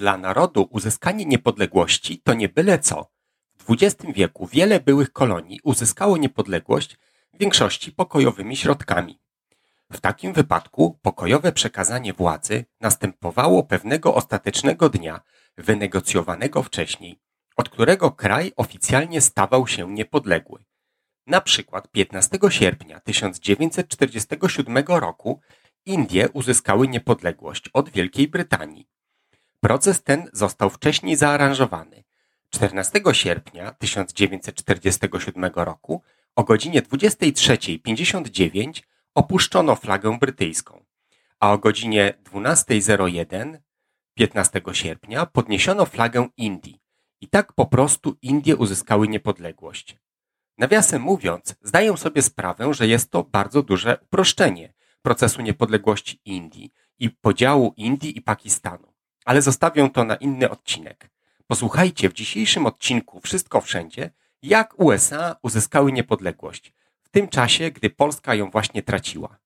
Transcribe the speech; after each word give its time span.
dla 0.00 0.18
narodu 0.18 0.68
uzyskanie 0.70 1.24
niepodległości 1.24 2.22
to 2.24 2.34
nie 2.34 2.48
byle 2.48 2.78
co. 2.78 3.06
W 3.58 3.64
XX 3.70 4.12
wieku 4.14 4.46
wiele 4.46 4.80
byłych 4.80 5.12
kolonii 5.12 5.60
uzyskało 5.62 6.16
niepodległość 6.16 6.96
w 7.34 7.38
większości 7.38 7.92
pokojowymi 7.92 8.56
środkami. 8.56 9.18
W 9.92 10.00
takim 10.00 10.32
wypadku 10.32 10.98
pokojowe 11.02 11.52
przekazanie 11.52 12.12
władzy 12.12 12.64
następowało 12.80 13.64
pewnego 13.64 14.14
ostatecznego 14.14 14.88
dnia, 14.88 15.20
wynegocjowanego 15.58 16.62
wcześniej, 16.62 17.20
od 17.56 17.68
którego 17.68 18.10
kraj 18.10 18.52
oficjalnie 18.56 19.20
stawał 19.20 19.66
się 19.66 19.94
niepodległy. 19.94 20.64
Na 21.26 21.40
przykład 21.40 21.88
15 21.88 22.38
sierpnia 22.48 23.00
1947 23.00 24.84
roku 24.86 25.40
Indie 25.86 26.28
uzyskały 26.28 26.88
niepodległość 26.88 27.68
od 27.72 27.88
Wielkiej 27.90 28.28
Brytanii. 28.28 28.99
Proces 29.60 30.02
ten 30.02 30.30
został 30.32 30.70
wcześniej 30.70 31.16
zaaranżowany. 31.16 32.04
14 32.50 33.00
sierpnia 33.12 33.72
1947 33.72 35.50
roku 35.54 36.02
o 36.36 36.44
godzinie 36.44 36.82
23.59 36.82 38.82
opuszczono 39.14 39.76
flagę 39.76 40.18
brytyjską, 40.18 40.84
a 41.40 41.52
o 41.52 41.58
godzinie 41.58 42.14
12.01 42.24 43.58
15 44.14 44.62
sierpnia 44.72 45.26
podniesiono 45.26 45.86
flagę 45.86 46.28
Indii 46.36 46.80
i 47.20 47.28
tak 47.28 47.52
po 47.52 47.66
prostu 47.66 48.16
Indie 48.22 48.56
uzyskały 48.56 49.08
niepodległość. 49.08 49.96
Nawiasem 50.58 51.02
mówiąc, 51.02 51.54
zdaję 51.62 51.96
sobie 51.96 52.22
sprawę, 52.22 52.74
że 52.74 52.86
jest 52.86 53.10
to 53.10 53.22
bardzo 53.22 53.62
duże 53.62 53.98
uproszczenie 54.02 54.72
procesu 55.02 55.42
niepodległości 55.42 56.20
Indii 56.24 56.72
i 56.98 57.10
podziału 57.10 57.74
Indii 57.76 58.18
i 58.18 58.22
Pakistanu, 58.22 58.89
ale 59.24 59.42
zostawię 59.42 59.90
to 59.90 60.04
na 60.04 60.16
inny 60.16 60.50
odcinek. 60.50 61.10
Posłuchajcie 61.46 62.08
w 62.08 62.12
dzisiejszym 62.12 62.66
odcinku 62.66 63.20
Wszystko 63.20 63.60
Wszędzie, 63.60 64.10
jak 64.42 64.80
USA 64.80 65.36
uzyskały 65.42 65.92
niepodległość 65.92 66.72
w 67.02 67.08
tym 67.08 67.28
czasie, 67.28 67.70
gdy 67.70 67.90
Polska 67.90 68.34
ją 68.34 68.50
właśnie 68.50 68.82
traciła. 68.82 69.36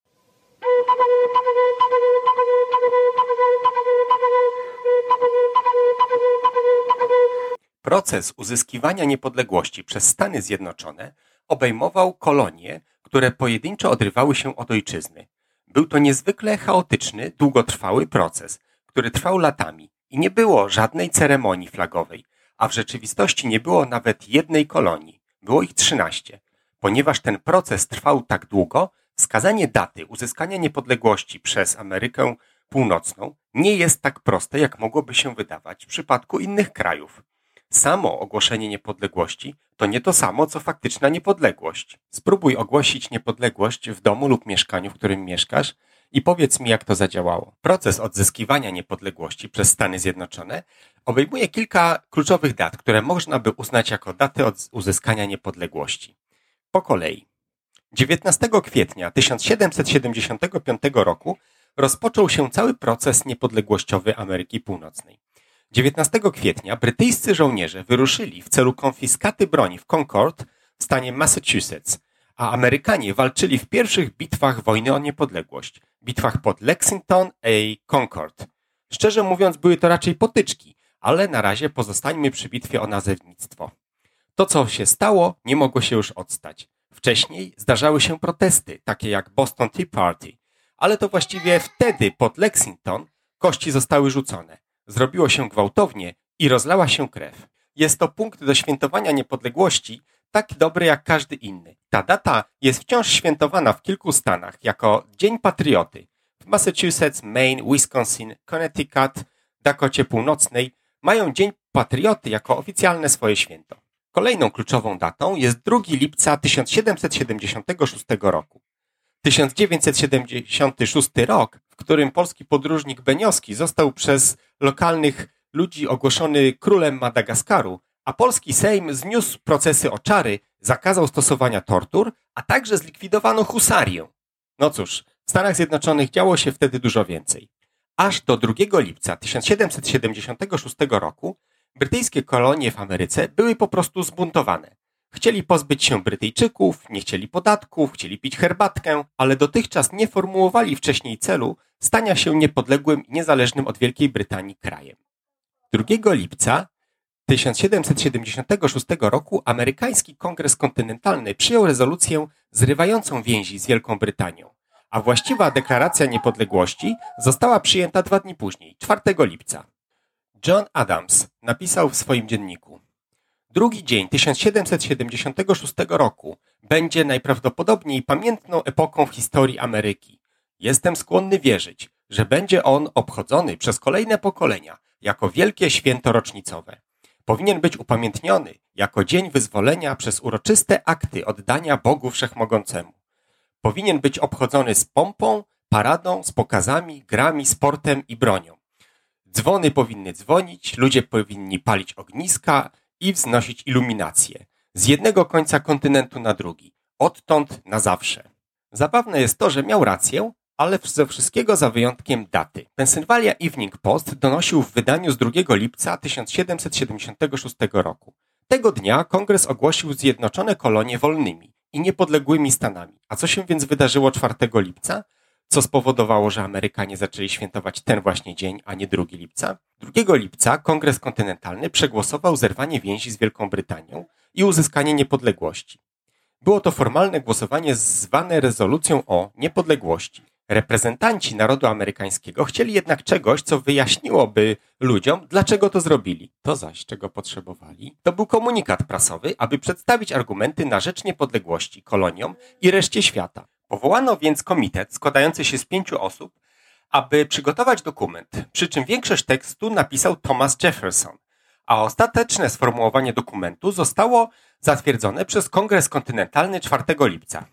Proces 7.83 8.35
uzyskiwania 8.37 9.05
niepodległości 9.05 9.85
przez 9.85 10.09
Stany 10.09 10.43
Zjednoczone 10.43 11.15
obejmował 11.49 12.15
kolonie, 12.15 12.81
które 13.03 13.31
pojedynczo 13.31 13.91
odrywały 13.91 14.35
się 14.35 14.57
od 14.57 14.71
ojczyzny. 14.71 15.27
Był 15.69 15.87
to 15.87 15.99
niezwykle 15.99 16.57
chaotyczny, 16.59 17.33
długotrwały 17.39 18.07
proces, 18.07 18.59
który 18.95 19.11
trwał 19.11 19.39
latami 19.39 19.91
i 20.11 20.19
nie 20.19 20.31
było 20.31 20.69
żadnej 20.69 21.11
ceremonii 21.11 21.69
flagowej, 21.69 22.25
a 22.57 22.69
w 22.69 22.75
rzeczywistości 22.75 23.49
nie 23.49 23.61
było 23.61 23.87
nawet 23.87 24.29
jednej 24.29 24.67
kolonii. 24.67 25.21
Było 25.43 25.63
ich 25.63 25.75
trzynaście. 25.75 26.41
Ponieważ 26.81 27.21
ten 27.21 27.39
proces 27.39 27.89
trwał 27.89 28.23
tak 28.23 28.47
długo, 28.47 28.91
wskazanie 29.17 29.69
daty 29.69 30.07
uzyskania 30.07 30.57
niepodległości 30.57 31.41
przez 31.41 31.79
Amerykę 31.79 32.35
Północną 32.69 33.35
nie 33.55 33.77
jest 33.77 34.03
tak 34.03 34.21
proste, 34.21 34.59
jak 34.59 34.79
mogłoby 34.79 35.15
się 35.15 35.35
wydawać 35.35 35.85
w 35.85 35.89
przypadku 35.89 36.39
innych 36.39 36.73
krajów. 36.73 37.23
Samo 37.71 38.21
ogłoszenie 38.21 38.69
niepodległości 38.69 39.55
to 39.77 39.87
nie 39.87 40.01
to 40.01 40.13
samo, 40.13 40.47
co 40.47 40.61
faktyczna 40.61 41.09
niepodległość. 41.09 41.99
Spróbuj 42.11 42.57
ogłosić 42.57 43.11
niepodległość 43.11 43.91
w 43.91 44.01
domu 44.01 44.29
lub 44.29 44.47
mieszkaniu, 44.47 44.91
w 44.91 44.95
którym 44.95 45.25
mieszkasz 45.25 45.75
i 46.15 46.23
powiedz 46.23 46.61
mi, 46.61 46.71
jak 46.71 46.85
to 46.85 46.95
zadziałało. 46.95 47.55
Proces 47.63 48.01
odzyskiwania 48.01 48.71
niepodległości 48.71 49.49
przez 49.49 49.71
Stany 49.71 49.99
Zjednoczone 49.99 50.63
obejmuje 51.05 51.49
kilka 51.49 52.03
kluczowych 52.11 52.55
dat, 52.55 52.77
które 52.77 53.03
można 53.03 53.39
by 53.39 53.51
uznać 53.51 53.91
jako 53.91 54.13
daty 54.13 54.47
od 54.47 54.69
uzyskania 54.73 55.25
niepodległości. 55.25 56.17
Po 56.71 56.83
kolei. 56.83 57.27
19 57.93 58.49
kwietnia 58.65 59.11
1775 59.11 60.81
roku 60.95 61.39
rozpoczął 61.77 62.29
się 62.29 62.51
cały 62.51 62.75
proces 62.75 63.25
niepodległościowy 63.25 64.17
Ameryki 64.17 64.61
Północnej. 64.61 65.19
19 65.73 66.21
kwietnia 66.33 66.77
brytyjscy 66.77 67.35
żołnierze 67.35 67.85
wyruszyli 67.85 68.43
w 68.43 68.49
celu 68.49 68.73
konfiskaty 68.73 69.47
broni 69.47 69.79
w 69.79 69.87
Concord 69.87 70.45
w 70.79 70.85
stanie 70.85 71.13
Massachusetts, 71.13 71.99
a 72.37 72.51
Amerykanie 72.51 73.15
walczyli 73.15 73.59
w 73.59 73.67
pierwszych 73.67 74.17
bitwach 74.17 74.63
wojny 74.63 74.95
o 74.95 74.99
niepodległość, 74.99 75.81
bitwach 76.05 76.41
pod 76.41 76.61
Lexington 76.61 77.31
i 77.47 77.79
Concord. 77.87 78.47
Szczerze 78.93 79.23
mówiąc, 79.23 79.57
były 79.57 79.77
to 79.77 79.89
raczej 79.89 80.15
potyczki, 80.15 80.77
ale 81.01 81.29
na 81.29 81.43
razie 81.43 81.71
pozostańmy 81.71 82.31
przy 82.31 82.49
bitwie 82.49 82.83
o 82.83 82.87
nazewnictwo. 82.87 83.71
To, 84.35 84.47
co 84.47 84.69
się 84.69 84.87
stało, 84.87 85.41
nie 85.45 85.57
mogło 85.57 85.81
się 85.81 85.97
już 85.97 86.11
odstać. 86.13 86.69
Wcześniej 86.93 87.55
zdarzały 87.57 88.01
się 88.01 88.19
protesty, 88.19 88.81
takie 88.85 89.11
jak 89.11 89.31
Boston 89.31 89.71
Tea 89.71 89.87
Party, 89.91 90.39
ale 90.77 90.99
to 90.99 91.09
właściwie 91.09 91.61
wtedy 91.61 92.11
pod 92.11 92.39
Lexington 92.39 93.07
kości 93.39 93.71
zostały 93.71 94.11
rzucone. 94.11 94.59
Zrobiło 94.87 95.29
się 95.29 95.49
gwałtownie 95.49 96.15
i 96.39 96.49
rozlała 96.49 96.89
się 96.89 97.09
krew. 97.09 97.47
Jest 97.77 97.99
to 97.99 98.09
punkt 98.09 98.45
do 98.45 98.55
świętowania 98.55 99.11
niepodległości, 99.11 100.01
tak 100.35 100.55
dobry 100.59 100.87
jak 100.87 101.05
każdy 101.05 101.35
inny. 101.35 101.77
Ta 101.91 102.03
data 102.03 102.45
jest 102.61 102.81
wciąż 102.81 103.09
świętowana 103.09 103.73
w 103.73 103.83
kilku 103.83 104.13
stanach 104.13 104.65
jako 104.65 105.07
Dzień 105.17 105.39
Patrioty. 105.39 106.07
W 106.43 106.47
Massachusetts, 106.47 107.23
Maine, 107.23 107.63
Wisconsin, 107.73 108.35
Connecticut, 108.45 109.13
Dakocie 109.61 110.05
Północnej 110.05 110.75
mają 111.03 111.33
Dzień 111.33 111.53
Patrioty 111.73 112.31
jako 112.31 112.57
oficjalne 112.57 113.09
swoje 113.09 113.37
święto. 113.37 113.77
Kolejną 114.13 114.51
kluczową 114.51 114.99
datą 114.99 115.37
jest 115.37 115.59
2 115.59 115.77
lipca 115.89 116.37
1776 116.37 118.05
roku. 118.21 118.63
1976 119.23 121.11
rok, 121.27 121.61
w 121.69 121.77
którym 121.77 122.11
polski 122.11 122.45
podróżnik 122.45 123.01
Beniowski 123.01 123.55
został 123.55 123.93
przez 123.93 124.37
lokalnych 124.61 125.29
ludzi 125.53 125.89
ogłoszony 125.89 126.53
królem 126.53 126.99
Madagaskaru, 126.99 127.81
a 128.05 128.13
polski 128.13 128.53
Sejm 128.53 128.95
zniósł 128.95 129.39
procesy 129.45 129.91
o 129.91 129.99
czary, 129.99 130.39
zakazał 130.61 131.07
stosowania 131.07 131.61
tortur, 131.61 132.13
a 132.35 132.43
także 132.43 132.79
zlikwidowano 132.79 133.45
husarię. 133.45 134.09
No 134.59 134.71
cóż, 134.71 135.05
w 135.27 135.31
Stanach 135.31 135.57
Zjednoczonych 135.57 136.11
działo 136.11 136.37
się 136.37 136.53
wtedy 136.53 136.79
dużo 136.81 137.05
więcej. 137.05 137.49
Aż 137.97 138.21
do 138.21 138.37
2 138.37 138.53
lipca 138.81 139.17
1776 139.17 140.77
roku 140.91 141.37
brytyjskie 141.77 142.23
kolonie 142.23 142.71
w 142.71 142.79
Ameryce 142.79 143.29
były 143.29 143.57
po 143.57 143.69
prostu 143.69 144.03
zbuntowane. 144.03 144.77
Chcieli 145.15 145.43
pozbyć 145.43 145.85
się 145.85 146.03
Brytyjczyków, 146.03 146.91
nie 146.91 147.01
chcieli 147.01 147.29
podatków, 147.29 147.93
chcieli 147.93 148.19
pić 148.19 148.37
herbatkę, 148.37 149.05
ale 149.17 149.37
dotychczas 149.37 149.93
nie 149.93 150.09
formułowali 150.09 150.77
wcześniej 150.77 151.19
celu 151.19 151.57
stania 151.83 152.17
się 152.17 152.37
niepodległym 152.37 153.07
i 153.07 153.13
niezależnym 153.13 153.67
od 153.67 153.79
Wielkiej 153.79 154.09
Brytanii 154.09 154.57
krajem. 154.57 154.97
2 155.73 156.13
lipca 156.13 156.67
1776 157.27 158.87
roku 159.01 159.43
amerykański 159.45 160.17
Kongres 160.17 160.57
Kontynentalny 160.57 161.35
przyjął 161.35 161.67
rezolucję 161.67 162.27
zrywającą 162.51 163.23
więzi 163.23 163.59
z 163.59 163.67
Wielką 163.67 163.99
Brytanią, 163.99 164.51
a 164.91 165.01
właściwa 165.01 165.51
deklaracja 165.51 166.07
niepodległości 166.07 166.97
została 167.19 167.61
przyjęta 167.61 168.03
dwa 168.03 168.21
dni 168.21 168.35
później, 168.35 168.77
4 168.79 169.01
lipca. 169.19 169.67
John 170.47 170.65
Adams 170.73 171.27
napisał 171.43 171.89
w 171.91 171.97
swoim 171.97 172.29
dzienniku 172.29 172.81
Drugi 173.55 173.85
dzień 173.85 174.09
1776 174.09 175.75
roku 175.89 176.37
będzie 176.63 177.05
najprawdopodobniej 177.05 178.03
pamiętną 178.03 178.65
epoką 178.65 179.07
w 179.07 179.15
historii 179.15 179.59
Ameryki. 179.59 180.21
Jestem 180.59 180.97
skłonny 180.97 181.39
wierzyć, 181.39 181.91
że 182.11 182.25
będzie 182.25 182.63
on 182.63 182.89
obchodzony 182.95 183.57
przez 183.57 183.81
kolejne 183.81 184.19
pokolenia 184.19 184.79
jako 185.01 185.31
wielkie 185.31 185.71
święto 185.71 186.13
rocznicowe. 186.13 186.84
Powinien 187.25 187.61
być 187.61 187.77
upamiętniony 187.77 188.55
jako 188.75 189.05
dzień 189.05 189.31
wyzwolenia 189.31 189.97
przez 189.97 190.21
uroczyste 190.21 190.89
akty 190.89 191.27
oddania 191.27 191.77
Bogu 191.77 192.11
Wszechmogącemu. 192.11 192.93
Powinien 193.61 194.01
być 194.01 194.19
obchodzony 194.19 194.75
z 194.75 194.85
pompą, 194.85 195.45
paradą, 195.69 196.23
z 196.23 196.33
pokazami, 196.33 197.03
grami, 197.03 197.47
sportem 197.47 198.03
i 198.09 198.17
bronią. 198.17 198.57
Dzwony 199.31 199.71
powinny 199.71 200.13
dzwonić, 200.13 200.79
ludzie 200.79 201.03
powinni 201.03 201.59
palić 201.59 201.93
ogniska 201.93 202.71
i 203.01 203.13
wznosić 203.13 203.63
iluminację. 203.67 204.47
Z 204.75 204.87
jednego 204.87 205.25
końca 205.25 205.61
kontynentu 205.61 206.21
na 206.21 206.35
drugi. 206.35 206.75
Odtąd 206.99 207.63
na 207.67 207.81
zawsze. 207.81 208.31
Zabawne 208.73 209.21
jest 209.21 209.39
to, 209.39 209.51
że 209.51 209.63
miał 209.63 209.85
rację, 209.85 210.33
ale 210.57 210.79
ze 210.85 211.07
wszystkiego 211.07 211.57
za 211.57 211.71
wyjątkiem 211.71 212.27
daty. 212.33 212.67
Pennsylvania 212.75 213.33
Evening 213.33 213.79
Post 213.79 214.15
donosił 214.15 214.63
w 214.63 214.73
wydaniu 214.73 215.13
z 215.13 215.17
2 215.17 215.31
lipca 215.49 215.97
1776 215.97 217.57
roku. 217.73 218.15
Tego 218.49 218.73
dnia 218.73 219.05
kongres 219.05 219.47
ogłosił 219.47 219.93
Zjednoczone 219.93 220.57
Kolonie 220.57 220.99
wolnymi 220.99 221.53
i 221.73 221.81
niepodległymi 221.81 222.53
Stanami. 222.53 223.01
A 223.09 223.17
co 223.17 223.27
się 223.27 223.45
więc 223.45 223.65
wydarzyło 223.65 224.11
4 224.11 224.35
lipca? 224.55 225.05
co 225.49 225.63
spowodowało, 225.63 226.31
że 226.31 226.43
Amerykanie 226.43 226.97
zaczęli 226.97 227.29
świętować 227.29 227.81
ten 227.81 228.01
właśnie 228.01 228.35
dzień, 228.35 228.61
a 228.65 228.75
nie 228.75 228.87
2 228.87 229.05
lipca. 229.13 229.59
2 229.81 230.15
lipca 230.15 230.59
Kongres 230.59 230.99
Kontynentalny 230.99 231.71
przegłosował 231.71 232.37
zerwanie 232.37 232.81
więzi 232.81 233.11
z 233.11 233.17
Wielką 233.17 233.51
Brytanią 233.51 234.05
i 234.35 234.45
uzyskanie 234.45 234.95
niepodległości. 234.95 235.79
Było 236.43 236.61
to 236.61 236.71
formalne 236.71 237.21
głosowanie 237.21 237.75
zwane 237.75 238.41
rezolucją 238.41 239.03
o 239.07 239.31
niepodległości. 239.37 240.23
Reprezentanci 240.49 241.37
narodu 241.37 241.67
amerykańskiego 241.67 242.45
chcieli 242.45 242.73
jednak 242.73 243.03
czegoś, 243.03 243.43
co 243.43 243.61
wyjaśniłoby 243.61 244.57
ludziom, 244.81 245.27
dlaczego 245.31 245.71
to 245.71 245.81
zrobili. 245.81 246.33
To 246.43 246.57
zaś, 246.57 246.87
czego 246.87 247.09
potrzebowali, 247.09 247.97
to 248.03 248.13
był 248.13 248.27
komunikat 248.27 248.83
prasowy, 248.83 249.35
aby 249.39 249.59
przedstawić 249.59 250.13
argumenty 250.13 250.67
na 250.67 250.81
rzecz 250.81 251.05
niepodległości 251.05 251.83
koloniom 251.83 252.35
i 252.61 252.71
reszcie 252.71 253.03
świata. 253.03 253.47
Powołano 253.69 254.17
więc 254.17 254.43
komitet 254.43 254.95
składający 254.95 255.45
się 255.45 255.59
z 255.59 255.65
pięciu 255.65 256.03
osób, 256.03 256.41
aby 256.91 257.27
przygotować 257.27 257.83
dokument, 257.83 258.29
przy 258.53 258.69
czym 258.69 258.85
większość 258.85 259.25
tekstu 259.25 259.71
napisał 259.71 260.17
Thomas 260.17 260.57
Jefferson, 260.63 261.17
a 261.67 261.83
ostateczne 261.83 262.51
sformułowanie 262.51 263.13
dokumentu 263.13 263.73
zostało 263.73 264.31
zatwierdzone 264.61 265.25
przez 265.25 265.49
Kongres 265.49 265.89
Kontynentalny 265.89 266.61
4 266.61 266.85
lipca. 267.01 267.45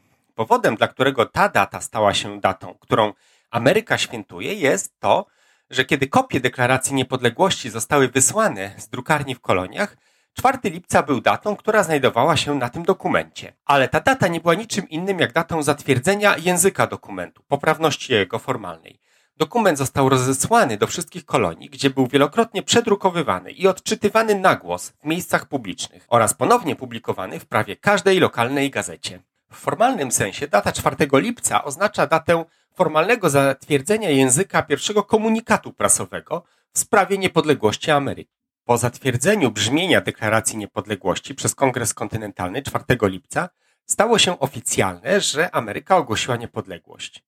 Powodem, 0.42 0.76
dla 0.76 0.88
którego 0.88 1.26
ta 1.26 1.50
data 1.50 1.82
stała 1.82 2.14
się 2.14 2.40
datą, 2.40 2.78
którą 2.80 3.14
Ameryka 3.52 3.98
świętuje, 3.98 4.54
jest 4.54 5.00
to, 5.00 5.26
że 5.70 5.86
kiedy 5.86 6.08
kopie 6.08 6.40
deklaracji 6.40 6.94
niepodległości 6.96 7.70
zostały 7.70 8.08
wysłane 8.08 8.72
z 8.78 8.90
drukarni 8.90 9.36
w 9.36 9.40
koloniach, 9.40 9.98
4 10.34 10.58
lipca 10.64 11.04
był 11.04 11.22
datą, 11.22 11.56
która 11.56 11.84
znajdowała 11.84 12.38
się 12.38 12.56
na 12.56 12.70
tym 12.70 12.84
dokumencie. 12.84 13.54
Ale 13.66 13.88
ta 13.88 14.00
data 14.00 14.28
nie 14.28 14.40
była 14.40 14.54
niczym 14.54 14.90
innym 14.90 15.20
jak 15.20 15.34
datą 15.34 15.64
zatwierdzenia 15.64 16.38
języka 16.38 16.88
dokumentu, 16.88 17.44
poprawności 17.48 18.14
jego 18.14 18.40
formalnej. 18.40 19.00
Dokument 19.38 19.78
został 19.78 20.10
rozesłany 20.10 20.78
do 20.78 20.88
wszystkich 20.88 21.26
kolonii, 21.26 21.70
gdzie 21.70 21.90
był 21.90 22.08
wielokrotnie 22.08 22.64
przedrukowywany 22.64 23.52
i 23.52 23.68
odczytywany 23.68 24.36
na 24.36 24.56
głos 24.56 24.90
w 24.90 25.06
miejscach 25.06 25.46
publicznych 25.46 26.06
oraz 26.10 26.34
ponownie 26.34 26.76
publikowany 26.76 27.40
w 27.40 27.46
prawie 27.46 27.76
każdej 27.76 28.20
lokalnej 28.20 28.70
gazecie. 28.70 29.31
W 29.52 29.56
formalnym 29.56 30.12
sensie 30.12 30.48
data 30.48 30.72
4 30.72 30.96
lipca 31.14 31.64
oznacza 31.64 32.08
datę 32.08 32.46
formalnego 32.74 33.30
zatwierdzenia 33.30 34.10
języka 34.10 34.64
pierwszego 34.64 35.04
komunikatu 35.04 35.74
prasowego 35.74 36.44
w 36.74 36.80
sprawie 36.80 37.18
niepodległości 37.18 37.92
Ameryki. 37.92 38.32
Po 38.66 38.78
zatwierdzeniu 38.78 39.52
brzmienia 39.52 40.02
Deklaracji 40.02 40.58
Niepodległości 40.58 41.36
przez 41.36 41.56
Kongres 41.56 41.94
Kontynentalny 41.94 42.62
4 42.62 42.84
lipca 43.02 43.50
stało 43.86 44.20
się 44.20 44.40
oficjalne, 44.40 45.22
że 45.22 45.56
Ameryka 45.56 45.98
ogłosiła 45.98 46.38
niepodległość. 46.38 47.24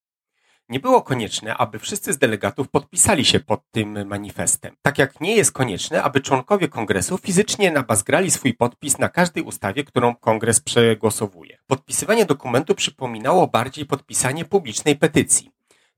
Nie 0.69 0.80
było 0.80 1.01
konieczne, 1.01 1.57
aby 1.57 1.80
wszyscy 1.80 2.13
z 2.13 2.18
delegatów 2.18 2.69
podpisali 2.69 3.25
się 3.25 3.39
pod 3.39 3.71
tym 3.71 4.07
manifestem. 4.07 4.75
Tak 4.81 4.98
jak 4.98 5.21
nie 5.21 5.36
jest 5.36 5.51
konieczne, 5.51 6.04
aby 6.04 6.21
członkowie 6.21 6.68
kongresu 6.68 7.18
fizycznie 7.18 7.71
nabazgrali 7.71 8.31
swój 8.31 8.54
podpis 8.54 9.00
na 9.00 9.10
każdej 9.10 9.44
ustawie, 9.44 9.83
którą 9.83 10.15
kongres 10.15 10.60
przegłosowuje. 10.60 11.57
Podpisywanie 11.68 12.25
dokumentu 12.25 12.75
przypominało 12.75 13.48
bardziej 13.48 13.86
podpisanie 13.86 14.45
publicznej 14.45 14.95
petycji. 14.95 15.51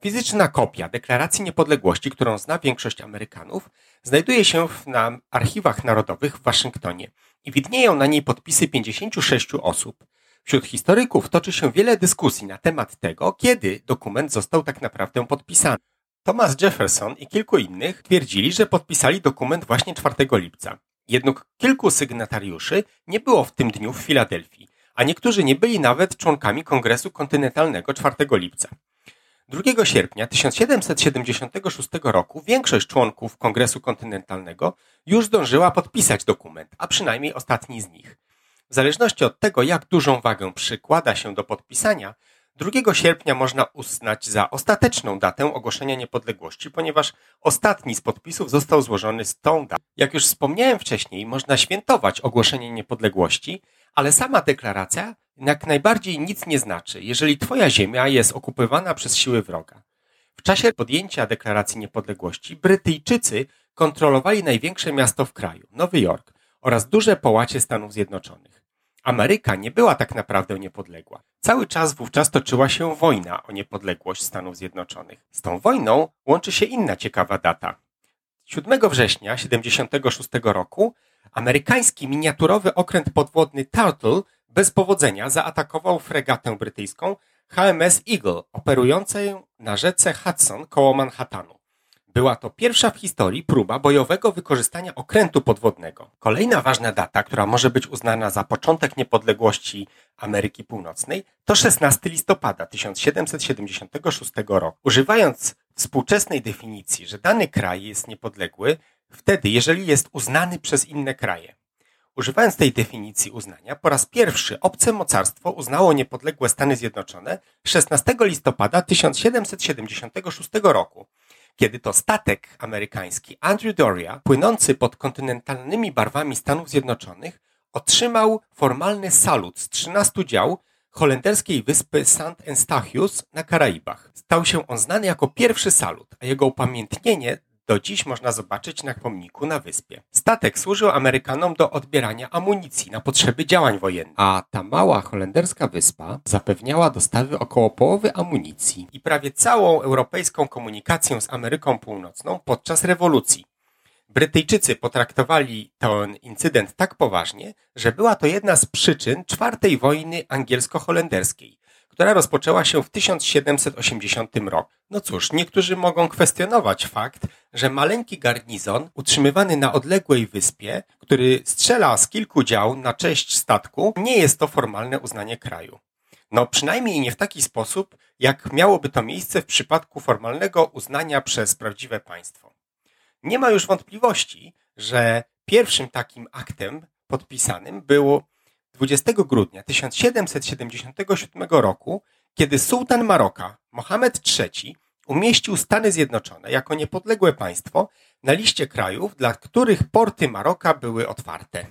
Fizyczna 0.04 0.48
kopia 0.48 0.90
Deklaracji 0.90 1.44
Niepodległości, 1.44 2.12
którą 2.12 2.38
zna 2.38 2.60
większość 2.60 3.02
Amerykanów, 3.02 3.70
znajduje 4.04 4.46
się 4.46 4.68
w 4.68 4.88
na 4.88 5.18
archiwach 5.32 5.84
narodowych 5.84 6.38
w 6.38 6.42
Waszyngtonie 6.42 7.12
i 7.44 7.52
widnieją 7.52 7.96
na 7.96 8.06
niej 8.06 8.22
podpisy 8.22 8.68
56 8.68 9.54
osób. 9.62 10.06
Wśród 10.46 10.66
historyków 10.66 11.30
toczy 11.30 11.52
się 11.52 11.72
wiele 11.72 11.98
dyskusji 11.98 12.48
na 12.48 12.58
temat 12.58 12.96
tego, 12.96 13.34
kiedy 13.34 13.82
dokument 13.86 14.32
został 14.32 14.64
tak 14.64 14.82
naprawdę 14.82 15.28
podpisany. 15.28 15.78
Thomas 16.24 16.62
Jefferson 16.62 17.14
i 17.14 17.28
kilku 17.28 17.58
innych 17.58 18.04
twierdzili, 18.04 18.52
że 18.52 18.66
podpisali 18.66 19.22
dokument 19.22 19.66
właśnie 19.66 19.94
4 19.94 20.16
lipca. 20.32 20.78
Jednak 21.08 21.46
kilku 21.58 21.92
sygnatariuszy 21.92 22.84
nie 23.08 23.20
było 23.20 23.44
w 23.44 23.52
tym 23.52 23.72
dniu 23.72 23.94
w 23.94 23.98
Filadelfii, 23.98 24.68
a 24.96 25.04
niektórzy 25.04 25.44
nie 25.44 25.56
byli 25.56 25.80
nawet 25.80 26.18
członkami 26.18 26.64
Kongresu 26.64 27.12
Kontynentalnego 27.12 27.94
4 27.94 28.16
lipca. 28.32 28.70
2 29.48 29.86
sierpnia 29.86 30.28
1776 30.28 31.90
roku 32.04 32.44
większość 32.48 32.88
członków 32.88 33.38
Kongresu 33.38 33.82
Kontynentalnego 33.82 34.74
już 35.06 35.26
zdążyła 35.26 35.72
podpisać 35.72 36.24
dokument, 36.24 36.76
a 36.78 36.88
przynajmniej 36.88 37.34
ostatni 37.34 37.82
z 37.82 37.90
nich. 37.90 38.18
W 38.70 38.76
zależności 38.76 39.26
od 39.26 39.40
tego, 39.40 39.64
jak 39.64 39.86
dużą 39.86 40.22
wagę 40.22 40.54
przykłada 40.54 41.16
się 41.16 41.34
do 41.34 41.44
podpisania, 41.44 42.16
2 42.56 42.94
sierpnia 42.94 43.36
można 43.36 43.64
uznać 43.74 44.28
za 44.28 44.50
ostateczną 44.50 45.20
datę 45.20 45.54
ogłoszenia 45.54 45.96
niepodległości, 45.96 46.72
ponieważ 46.72 47.14
ostatni 47.42 47.96
z 47.96 48.02
podpisów 48.02 48.50
został 48.50 48.82
złożony 48.82 49.26
z 49.26 49.40
tą 49.40 49.68
datą. 49.68 49.84
Jak 49.98 50.14
już 50.14 50.26
wspomniałem 50.26 50.80
wcześniej, 50.80 51.26
można 51.26 51.58
świętować 51.58 52.22
ogłoszenie 52.22 52.72
niepodległości, 52.72 53.62
ale 53.96 54.12
sama 54.12 54.42
deklaracja 54.42 55.16
jak 55.38 55.68
najbardziej 55.68 56.20
nic 56.20 56.46
nie 56.46 56.60
znaczy, 56.60 57.02
jeżeli 57.02 57.38
twoja 57.38 57.70
ziemia 57.70 58.08
jest 58.08 58.32
okupowana 58.32 58.94
przez 58.94 59.16
siły 59.16 59.42
wroga. 59.42 59.82
W 60.36 60.42
czasie 60.42 60.74
podjęcia 60.74 61.26
deklaracji 61.26 61.80
niepodległości 61.80 62.56
Brytyjczycy 62.56 63.46
kontrolowali 63.74 64.44
największe 64.44 64.94
miasto 64.94 65.26
w 65.26 65.34
kraju, 65.34 65.68
Nowy 65.72 66.00
Jork, 66.00 66.34
oraz 66.62 66.90
duże 66.90 67.16
połacie 67.16 67.62
Stanów 67.62 67.94
Zjednoczonych. 67.94 68.55
Ameryka 69.06 69.56
nie 69.56 69.72
była 69.72 69.96
tak 69.96 70.16
naprawdę 70.16 70.60
niepodległa. 70.60 71.24
Cały 71.40 71.68
czas 71.68 71.94
wówczas 71.94 72.32
toczyła 72.32 72.70
się 72.70 72.96
wojna 72.96 73.44
o 73.44 73.52
niepodległość 73.52 74.24
Stanów 74.24 74.58
Zjednoczonych. 74.58 75.26
Z 75.32 75.42
tą 75.42 75.60
wojną 75.60 76.08
łączy 76.26 76.52
się 76.52 76.66
inna 76.66 76.96
ciekawa 76.96 77.38
data. 77.38 77.76
7 78.46 78.80
września 78.90 79.36
1976 79.36 80.30
roku 80.44 80.94
amerykański 81.32 82.08
miniaturowy 82.08 82.74
okręt 82.74 83.10
podwodny 83.14 83.66
Turtle 83.66 84.22
bez 84.50 84.72
powodzenia 84.72 85.30
zaatakował 85.30 86.00
fregatę 86.00 86.58
brytyjską 86.58 87.16
HMS 87.48 88.02
Eagle, 88.12 88.42
operującą 88.54 89.20
na 89.60 89.78
rzece 89.78 90.14
Hudson 90.14 90.68
koło 90.68 90.94
Manhattanu. 90.94 91.56
Była 92.16 92.36
to 92.36 92.50
pierwsza 92.50 92.92
w 92.92 92.98
historii 92.98 93.44
próba 93.44 93.80
bojowego 93.80 94.32
wykorzystania 94.32 94.96
okrętu 94.96 95.42
podwodnego. 95.42 96.12
Kolejna 96.20 96.62
ważna 96.62 96.92
data, 96.92 97.24
która 97.24 97.46
może 97.46 97.70
być 97.70 97.88
uznana 97.88 98.30
za 98.30 98.44
początek 98.44 98.98
niepodległości 98.98 99.88
Ameryki 100.18 100.64
Północnej, 100.64 101.24
to 101.46 101.56
16 101.56 102.10
listopada 102.10 102.66
1776 102.66 104.32
roku. 104.48 104.78
Używając 104.84 105.56
współczesnej 105.76 106.42
definicji, 106.42 107.08
że 107.08 107.18
dany 107.18 107.48
kraj 107.48 107.84
jest 107.84 108.08
niepodległy, 108.08 108.78
wtedy, 109.12 109.50
jeżeli 109.50 109.88
jest 109.88 110.10
uznany 110.12 110.60
przez 110.60 110.86
inne 110.86 111.16
kraje. 111.16 111.56
Używając 112.16 112.56
tej 112.56 112.72
definicji 112.72 113.32
uznania, 113.32 113.76
po 113.76 113.90
raz 113.90 114.06
pierwszy 114.06 114.60
obce 114.60 114.92
mocarstwo 114.92 115.52
uznało 115.52 115.94
niepodległe 115.94 116.50
Stany 116.50 116.76
Zjednoczone 116.76 117.40
16 117.64 118.16
listopada 118.20 118.82
1776 118.82 120.50
roku, 120.64 121.08
kiedy 121.56 121.80
to 121.80 121.94
statek 121.94 122.48
amerykański 122.60 123.38
Andrew 123.42 123.76
Doria, 123.76 124.22
płynący 124.24 124.76
pod 124.76 124.96
kontynentalnymi 124.96 125.92
barwami 125.92 126.36
Stanów 126.36 126.70
Zjednoczonych, 126.70 127.42
otrzymał 127.74 128.42
formalny 128.54 129.12
salut 129.12 129.60
z 129.60 129.70
13 129.70 130.26
dział 130.26 130.58
holenderskiej 130.92 131.64
wyspy 131.64 132.06
St. 132.06 132.22
Eustatius 132.48 133.24
na 133.34 133.44
Karaibach. 133.44 134.12
Stał 134.14 134.46
się 134.46 134.68
on 134.68 134.78
znany 134.78 135.08
jako 135.08 135.28
pierwszy 135.28 135.72
salut, 135.72 136.16
a 136.20 136.26
jego 136.26 136.46
upamiętnienie 136.46 137.38
do 137.68 137.80
dziś 137.80 138.06
można 138.06 138.32
zobaczyć 138.32 138.84
na 138.84 138.94
pomniku 138.94 139.46
na 139.46 139.60
wyspie. 139.60 140.04
Statek 140.12 140.60
służył 140.60 140.90
Amerykanom 140.90 141.54
do 141.54 141.72
odbierania 141.72 142.30
amunicji 142.30 142.92
na 142.92 143.02
potrzeby 143.02 143.46
działań 143.46 143.80
wojennych, 143.80 144.14
a 144.18 144.44
ta 144.52 144.64
mała 144.64 145.02
holenderska 145.02 145.68
wyspa 145.68 146.20
zapewniała 146.26 146.90
dostawy 146.90 147.40
około 147.40 147.70
połowy 147.70 148.14
amunicji 148.14 148.88
i 148.94 149.00
prawie 149.00 149.32
całą 149.32 149.82
europejską 149.82 150.48
komunikację 150.48 151.22
z 151.22 151.34
Ameryką 151.34 151.80
Północną 151.80 152.40
podczas 152.46 152.84
rewolucji. 152.84 153.46
Brytyjczycy 154.10 154.76
potraktowali 154.76 155.72
ten 155.78 156.16
incydent 156.16 156.76
tak 156.76 156.96
poważnie, 156.96 157.54
że 157.76 157.92
była 157.92 158.16
to 158.16 158.28
jedna 158.28 158.56
z 158.56 158.66
przyczyn 158.66 159.26
czwartej 159.26 159.78
wojny 159.78 160.24
angielsko-holenderskiej, 160.30 161.58
która 161.88 162.14
rozpoczęła 162.14 162.66
się 162.66 162.84
w 162.84 162.90
1780 162.90 164.36
roku. 164.36 164.72
No 164.90 165.02
cóż, 165.02 165.32
niektórzy 165.32 165.76
mogą 165.76 166.08
kwestionować 166.08 166.88
fakt, 166.88 167.28
że 167.56 167.70
maleńki 167.70 168.20
garnizon 168.20 168.90
utrzymywany 168.94 169.58
na 169.58 169.74
odległej 169.74 170.28
wyspie, 170.28 170.84
który 171.00 171.42
strzela 171.46 171.98
z 171.98 172.10
kilku 172.10 172.44
dział 172.44 172.76
na 172.76 172.94
cześć 172.94 173.38
statku, 173.38 173.94
nie 173.98 174.18
jest 174.18 174.40
to 174.40 174.48
formalne 174.48 175.00
uznanie 175.00 175.38
kraju. 175.38 175.80
No 176.32 176.48
przynajmniej 176.48 177.00
nie 177.00 177.12
w 177.12 177.16
taki 177.16 177.42
sposób, 177.42 177.98
jak 178.20 178.54
miałoby 178.54 178.90
to 178.90 179.04
miejsce 179.04 179.42
w 179.42 179.46
przypadku 179.46 180.00
formalnego 180.00 180.66
uznania 180.66 181.22
przez 181.22 181.56
prawdziwe 181.56 182.00
państwo. 182.00 182.54
Nie 183.24 183.40
ma 183.40 183.50
już 183.50 183.68
wątpliwości, 183.68 184.54
że 184.78 185.24
pierwszym 185.46 185.90
takim 185.90 186.28
aktem 186.32 186.86
podpisanym 187.08 187.82
było 187.82 188.24
20 188.74 189.14
grudnia 189.14 189.64
1777 189.64 191.48
roku, 191.50 192.04
Kiedy 192.34 192.60
sułtan 192.60 193.04
Maroka, 193.04 193.58
Mohamed 193.72 194.22
III, 194.40 194.76
umieścił 195.06 195.58
Stany 195.58 195.92
Zjednoczone 195.92 196.52
jako 196.52 196.76
niepodległe 196.76 197.34
państwo 197.34 197.90
na 198.24 198.34
liście 198.34 198.68
krajów, 198.68 199.16
dla 199.16 199.34
których 199.34 199.84
porty 199.92 200.30
Maroka 200.30 200.74
były 200.74 201.08
otwarte. 201.08 201.66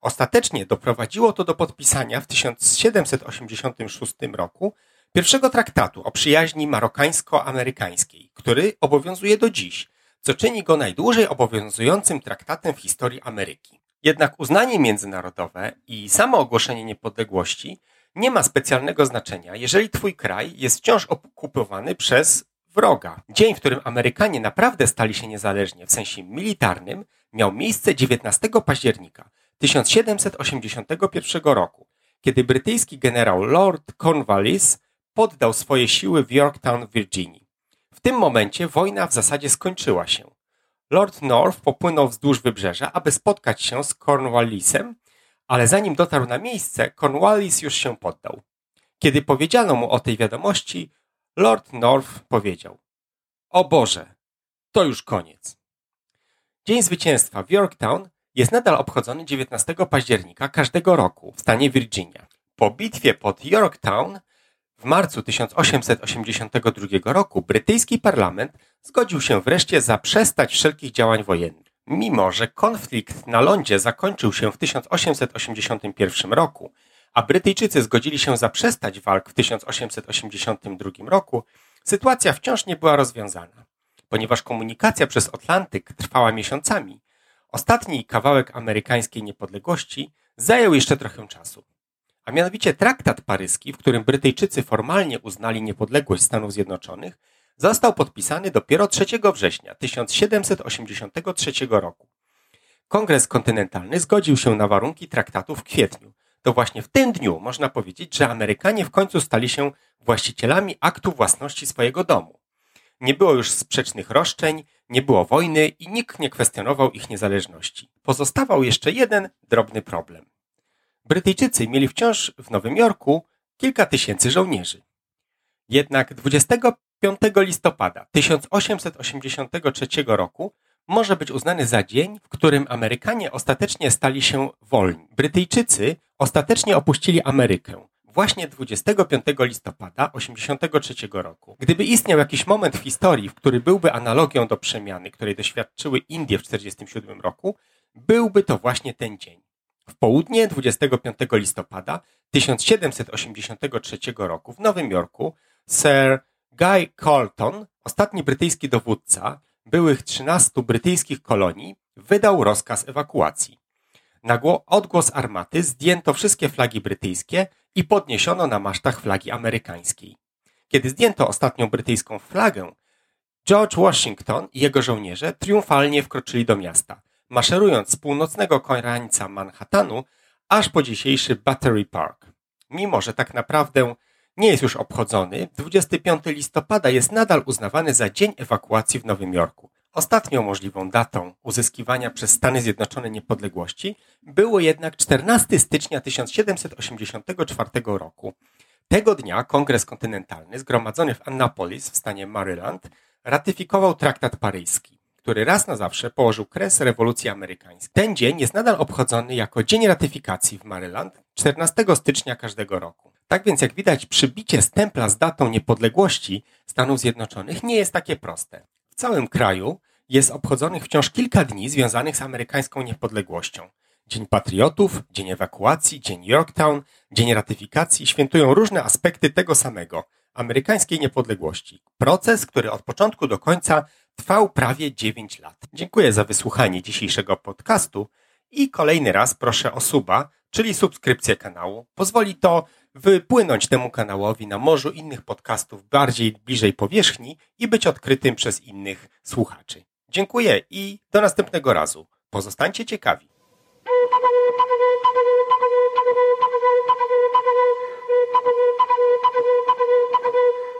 Ostatecznie 0.00 0.66
doprowadziło 0.66 1.32
to 1.32 1.44
do 1.44 1.54
podpisania 1.54 2.20
w 2.20 2.26
1786 2.26 4.14
roku 4.32 4.74
pierwszego 5.12 5.50
traktatu 5.50 6.02
o 6.02 6.10
przyjaźni 6.10 6.68
marokańsko-amerykańskiej, 6.68 8.30
który 8.34 8.72
obowiązuje 8.80 9.38
do 9.38 9.50
dziś, 9.50 9.88
co 10.20 10.34
czyni 10.34 10.62
go 10.62 10.76
najdłużej 10.76 11.28
obowiązującym 11.28 12.20
traktatem 12.20 12.74
w 12.74 12.80
historii 12.80 13.22
Ameryki. 13.22 13.80
Jednak 14.02 14.34
uznanie 14.40 14.78
międzynarodowe 14.78 15.72
i 15.86 16.08
samo 16.08 16.38
ogłoszenie 16.38 16.84
niepodległości 16.84 17.80
nie 18.14 18.30
ma 18.30 18.42
specjalnego 18.42 19.06
znaczenia, 19.06 19.56
jeżeli 19.56 19.90
twój 19.90 20.16
kraj 20.16 20.52
jest 20.56 20.78
wciąż 20.78 21.04
okupowany 21.06 21.94
przez 21.94 22.44
wroga. 22.78 23.22
Dzień, 23.28 23.54
w 23.54 23.60
którym 23.60 23.80
Amerykanie 23.84 24.40
naprawdę 24.40 24.86
stali 24.86 25.14
się 25.14 25.26
niezależni 25.26 25.86
w 25.86 25.92
sensie 25.92 26.22
militarnym, 26.22 27.04
miał 27.32 27.52
miejsce 27.52 27.94
19 27.94 28.48
października 28.66 29.30
1781 29.58 31.42
roku, 31.44 31.86
kiedy 32.20 32.44
brytyjski 32.44 32.98
generał 32.98 33.44
Lord 33.44 33.92
Cornwallis 34.02 34.78
poddał 35.14 35.52
swoje 35.52 35.88
siły 35.88 36.24
w 36.24 36.32
Yorktown 36.32 36.86
w 36.86 36.92
Virginii. 36.92 37.46
W 37.94 38.00
tym 38.00 38.16
momencie 38.16 38.68
wojna 38.68 39.06
w 39.06 39.12
zasadzie 39.12 39.50
skończyła 39.50 40.06
się. 40.06 40.30
Lord 40.90 41.22
North 41.22 41.60
popłynął 41.60 42.08
wzdłuż 42.08 42.42
wybrzeża, 42.42 42.92
aby 42.92 43.10
spotkać 43.10 43.62
się 43.62 43.84
z 43.84 43.94
Cornwallisem, 43.94 44.94
ale 45.48 45.66
zanim 45.66 45.94
dotarł 45.94 46.26
na 46.26 46.38
miejsce, 46.38 46.90
Cornwallis 46.90 47.62
już 47.62 47.74
się 47.74 47.96
poddał. 47.96 48.42
Kiedy 48.98 49.22
powiedziano 49.22 49.74
mu 49.74 49.90
o 49.90 50.00
tej 50.00 50.16
wiadomości, 50.16 50.90
Lord 51.38 51.72
North 51.72 52.20
powiedział: 52.28 52.78
O 53.50 53.64
Boże, 53.64 54.14
to 54.72 54.84
już 54.84 55.02
koniec. 55.02 55.56
Dzień 56.66 56.82
zwycięstwa 56.82 57.42
w 57.42 57.50
Yorktown 57.50 58.08
jest 58.34 58.52
nadal 58.52 58.74
obchodzony 58.74 59.24
19 59.24 59.74
października 59.90 60.48
każdego 60.48 60.96
roku 60.96 61.32
w 61.32 61.40
stanie 61.40 61.70
Virginia. 61.70 62.26
Po 62.56 62.70
bitwie 62.70 63.14
pod 63.14 63.44
Yorktown 63.44 64.20
w 64.78 64.84
marcu 64.84 65.22
1882 65.22 67.12
roku 67.12 67.42
brytyjski 67.42 67.98
parlament 67.98 68.52
zgodził 68.82 69.20
się 69.20 69.40
wreszcie 69.40 69.80
zaprzestać 69.80 70.52
wszelkich 70.52 70.92
działań 70.92 71.24
wojennych. 71.24 71.66
Mimo, 71.86 72.32
że 72.32 72.48
konflikt 72.48 73.26
na 73.26 73.40
lądzie 73.40 73.78
zakończył 73.78 74.32
się 74.32 74.52
w 74.52 74.56
1881 74.56 76.32
roku, 76.32 76.72
a 77.18 77.22
Brytyjczycy 77.22 77.82
zgodzili 77.82 78.18
się 78.18 78.36
zaprzestać 78.36 79.00
walk 79.00 79.30
w 79.30 79.34
1882 79.34 80.90
roku, 81.06 81.44
sytuacja 81.84 82.32
wciąż 82.32 82.66
nie 82.66 82.76
była 82.76 82.96
rozwiązana. 82.96 83.64
Ponieważ 84.08 84.42
komunikacja 84.42 85.06
przez 85.06 85.28
Atlantyk 85.34 85.92
trwała 85.92 86.32
miesiącami, 86.32 87.00
ostatni 87.48 88.04
kawałek 88.04 88.56
amerykańskiej 88.56 89.22
niepodległości 89.22 90.12
zajął 90.36 90.74
jeszcze 90.74 90.96
trochę 90.96 91.28
czasu 91.28 91.64
a 92.24 92.32
mianowicie 92.32 92.74
traktat 92.74 93.20
paryski, 93.20 93.72
w 93.72 93.78
którym 93.78 94.04
Brytyjczycy 94.04 94.62
formalnie 94.62 95.18
uznali 95.18 95.62
niepodległość 95.62 96.22
Stanów 96.22 96.52
Zjednoczonych, 96.52 97.18
został 97.56 97.94
podpisany 97.94 98.50
dopiero 98.50 98.86
3 98.86 99.04
września 99.34 99.74
1783 99.74 101.52
roku. 101.70 102.08
Kongres 102.88 103.28
Kontynentalny 103.28 104.00
zgodził 104.00 104.36
się 104.36 104.56
na 104.56 104.68
warunki 104.68 105.08
traktatu 105.08 105.56
w 105.56 105.62
kwietniu. 105.62 106.12
To 106.42 106.52
właśnie 106.52 106.82
w 106.82 106.88
tym 106.88 107.12
dniu 107.12 107.40
można 107.40 107.68
powiedzieć, 107.68 108.16
że 108.16 108.28
Amerykanie 108.28 108.84
w 108.84 108.90
końcu 108.90 109.20
stali 109.20 109.48
się 109.48 109.72
właścicielami 110.00 110.76
aktu 110.80 111.12
własności 111.12 111.66
swojego 111.66 112.04
domu. 112.04 112.40
Nie 113.00 113.14
było 113.14 113.32
już 113.32 113.50
sprzecznych 113.50 114.10
roszczeń, 114.10 114.64
nie 114.88 115.02
było 115.02 115.24
wojny 115.24 115.68
i 115.68 115.88
nikt 115.88 116.18
nie 116.18 116.30
kwestionował 116.30 116.90
ich 116.90 117.10
niezależności. 117.10 117.90
Pozostawał 118.02 118.62
jeszcze 118.64 118.92
jeden 118.92 119.28
drobny 119.48 119.82
problem. 119.82 120.30
Brytyjczycy 121.04 121.68
mieli 121.68 121.88
wciąż 121.88 122.32
w 122.38 122.50
Nowym 122.50 122.76
Jorku 122.76 123.26
kilka 123.56 123.86
tysięcy 123.86 124.30
żołnierzy. 124.30 124.82
Jednak 125.68 126.14
25 126.14 127.20
listopada 127.36 128.06
1883 128.10 129.86
roku 130.06 130.54
może 130.88 131.16
być 131.16 131.30
uznany 131.30 131.66
za 131.66 131.82
dzień, 131.82 132.20
w 132.22 132.28
którym 132.28 132.66
Amerykanie 132.68 133.32
ostatecznie 133.32 133.90
stali 133.90 134.22
się 134.22 134.48
wolni. 134.62 135.08
Brytyjczycy 135.16 135.96
ostatecznie 136.18 136.76
opuścili 136.76 137.22
Amerykę 137.22 137.88
właśnie 138.18 138.48
25 138.48 139.24
listopada 139.38 140.08
1983 140.08 141.08
roku. 141.12 141.56
Gdyby 141.60 141.84
istniał 141.84 142.18
jakiś 142.18 142.46
moment 142.46 142.76
w 142.76 142.82
historii, 142.82 143.28
w 143.28 143.34
który 143.34 143.60
byłby 143.60 143.92
analogią 143.92 144.46
do 144.46 144.56
przemiany, 144.56 145.10
której 145.10 145.36
doświadczyły 145.36 145.98
Indie 145.98 146.38
w 146.38 146.42
1947 146.42 147.20
roku, 147.20 147.56
byłby 147.94 148.42
to 148.42 148.58
właśnie 148.58 148.94
ten 148.94 149.18
dzień. 149.18 149.40
W 149.88 149.96
południe 149.96 150.48
25 150.48 151.16
listopada 151.32 152.00
1783 152.30 153.98
roku 154.18 154.52
w 154.52 154.58
Nowym 154.58 154.90
Jorku 154.90 155.34
Sir 155.68 156.20
Guy 156.52 156.88
Colton, 156.96 157.66
ostatni 157.84 158.22
brytyjski 158.22 158.68
dowódca 158.68 159.40
byłych 159.70 160.02
13 160.02 160.62
brytyjskich 160.62 161.22
kolonii, 161.22 161.76
wydał 161.96 162.44
rozkaz 162.44 162.88
ewakuacji. 162.88 163.60
Na 164.22 164.40
odgłos 164.66 165.10
armaty 165.14 165.62
zdjęto 165.62 166.14
wszystkie 166.14 166.48
flagi 166.48 166.80
brytyjskie 166.80 167.46
i 167.74 167.84
podniesiono 167.84 168.46
na 168.46 168.58
masztach 168.58 169.00
flagi 169.00 169.30
amerykańskiej. 169.30 170.16
Kiedy 170.68 170.90
zdjęto 170.90 171.28
ostatnią 171.28 171.66
brytyjską 171.66 172.18
flagę, 172.18 172.72
George 173.48 173.76
Washington 173.76 174.48
i 174.52 174.60
jego 174.60 174.82
żołnierze 174.82 175.32
triumfalnie 175.32 176.02
wkroczyli 176.02 176.44
do 176.44 176.56
miasta, 176.56 177.02
maszerując 177.28 177.90
z 177.90 177.96
północnego 177.96 178.60
końca 178.60 179.28
Manhattanu 179.28 180.04
aż 180.48 180.68
po 180.68 180.82
dzisiejszy 180.82 181.36
Battery 181.36 181.84
Park. 181.84 182.26
Mimo, 182.70 183.00
że 183.00 183.14
tak 183.14 183.34
naprawdę 183.34 183.94
nie 184.38 184.48
jest 184.48 184.62
już 184.62 184.76
obchodzony, 184.76 185.48
25 185.56 186.24
listopada 186.26 186.88
jest 186.88 187.12
nadal 187.12 187.42
uznawany 187.46 187.94
za 187.94 188.10
dzień 188.10 188.32
ewakuacji 188.36 189.00
w 189.00 189.04
Nowym 189.04 189.34
Jorku. 189.34 189.70
Ostatnią 189.92 190.42
możliwą 190.42 190.90
datą 190.90 191.34
uzyskiwania 191.42 192.10
przez 192.10 192.30
Stany 192.30 192.62
Zjednoczone 192.62 193.10
niepodległości 193.10 193.96
było 194.22 194.60
jednak 194.60 194.96
14 194.96 195.58
stycznia 195.58 196.00
1784 196.00 197.70
roku. 197.84 198.32
Tego 198.88 199.14
dnia 199.14 199.44
Kongres 199.44 199.84
Kontynentalny 199.84 200.58
zgromadzony 200.58 201.14
w 201.14 201.28
Annapolis 201.28 201.90
w 201.90 201.96
stanie 201.96 202.26
Maryland 202.26 202.88
ratyfikował 203.24 203.94
traktat 203.94 204.36
paryski 204.36 204.97
który 205.28 205.44
raz 205.44 205.66
na 205.66 205.76
zawsze 205.76 206.10
położył 206.10 206.46
kres 206.46 206.80
rewolucji 206.80 207.30
amerykańskiej. 207.30 207.90
Ten 207.92 208.16
dzień 208.16 208.40
jest 208.40 208.54
nadal 208.54 208.76
obchodzony 208.78 209.34
jako 209.34 209.62
Dzień 209.62 209.86
Ratyfikacji 209.86 210.58
w 210.58 210.64
Maryland 210.64 211.22
14 211.34 211.84
stycznia 211.94 212.36
każdego 212.36 212.78
roku. 212.78 213.12
Tak 213.26 213.44
więc 213.44 213.62
jak 213.62 213.74
widać 213.74 214.06
przybicie 214.06 214.62
stempla 214.62 215.08
z 215.08 215.18
datą 215.18 215.48
niepodległości 215.48 216.44
Stanów 216.66 217.00
Zjednoczonych 217.00 217.62
nie 217.62 217.76
jest 217.76 217.92
takie 217.92 218.16
proste. 218.16 218.66
W 218.90 218.94
całym 218.94 219.28
kraju 219.28 219.80
jest 220.08 220.30
obchodzonych 220.30 220.84
wciąż 220.84 221.10
kilka 221.10 221.44
dni 221.44 221.68
związanych 221.68 222.16
z 222.16 222.22
amerykańską 222.22 222.82
niepodległością. 222.82 223.68
Dzień 224.06 224.26
Patriotów, 224.26 225.02
Dzień 225.10 225.30
Ewakuacji, 225.30 226.00
Dzień 226.00 226.24
Yorktown, 226.24 226.82
Dzień 227.12 227.34
Ratyfikacji 227.34 228.06
świętują 228.06 228.54
różne 228.54 228.82
aspekty 228.82 229.30
tego 229.30 229.54
samego 229.54 230.04
amerykańskiej 230.34 231.00
niepodległości. 231.00 231.82
Proces, 231.98 232.46
który 232.46 232.70
od 232.70 232.82
początku 232.82 233.26
do 233.26 233.38
końca 233.38 233.84
trwał 234.18 234.48
prawie 234.48 234.94
9 234.94 235.38
lat. 235.38 235.56
Dziękuję 235.72 236.12
za 236.12 236.24
wysłuchanie 236.24 236.82
dzisiejszego 236.82 237.36
podcastu 237.36 238.08
i 238.50 238.70
kolejny 238.70 239.12
raz 239.12 239.34
proszę 239.34 239.72
o 239.72 239.80
suba, 239.80 240.28
czyli 240.50 240.74
subskrypcję 240.74 241.36
kanału. 241.36 241.86
Pozwoli 241.94 242.34
to 242.34 242.64
wypłynąć 242.94 243.68
temu 243.68 243.90
kanałowi 243.90 244.46
na 244.46 244.58
morzu 244.58 244.90
innych 244.90 245.22
podcastów 245.22 245.88
bardziej 245.88 246.32
bliżej 246.32 246.72
powierzchni 246.72 247.38
i 247.58 247.68
być 247.68 247.86
odkrytym 247.86 248.34
przez 248.34 248.60
innych 248.60 249.08
słuchaczy. 249.22 249.84
Dziękuję 250.08 250.62
i 250.70 250.98
do 251.12 251.20
następnego 251.20 251.72
razu. 251.72 252.06
Pozostańcie 252.30 252.84
ciekawi. 252.86 253.28
Thank 253.88 254.12
you. 260.34 260.77